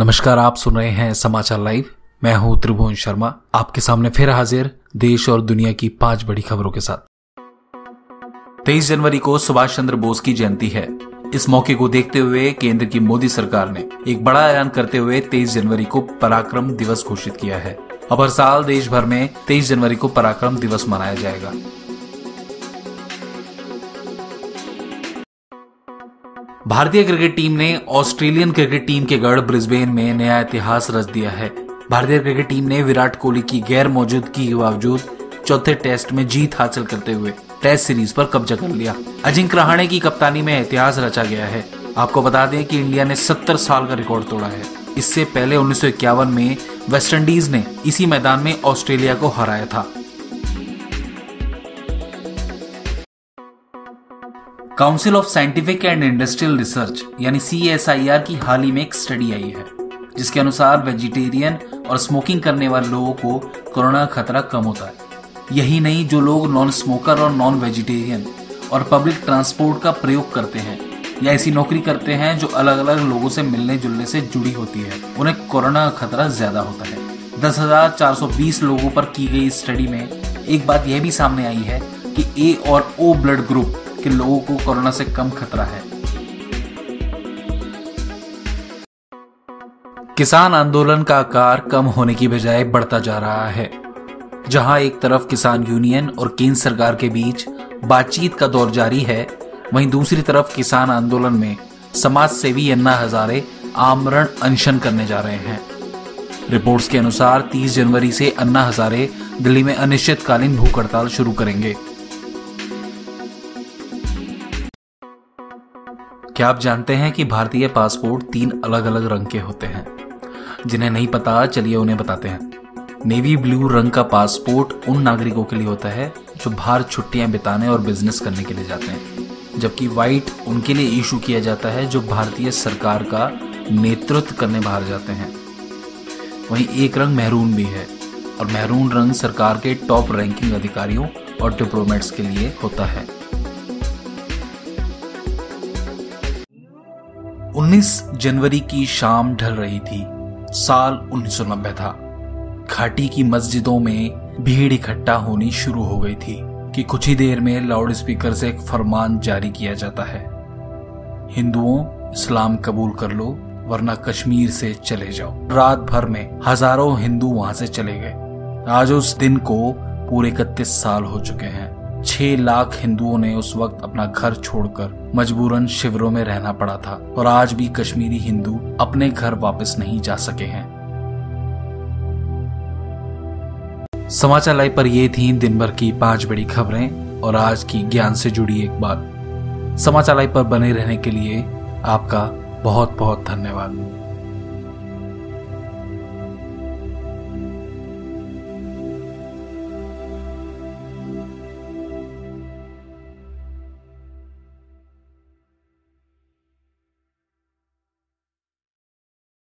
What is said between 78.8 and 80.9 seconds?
पर की गई स्टडी में एक बात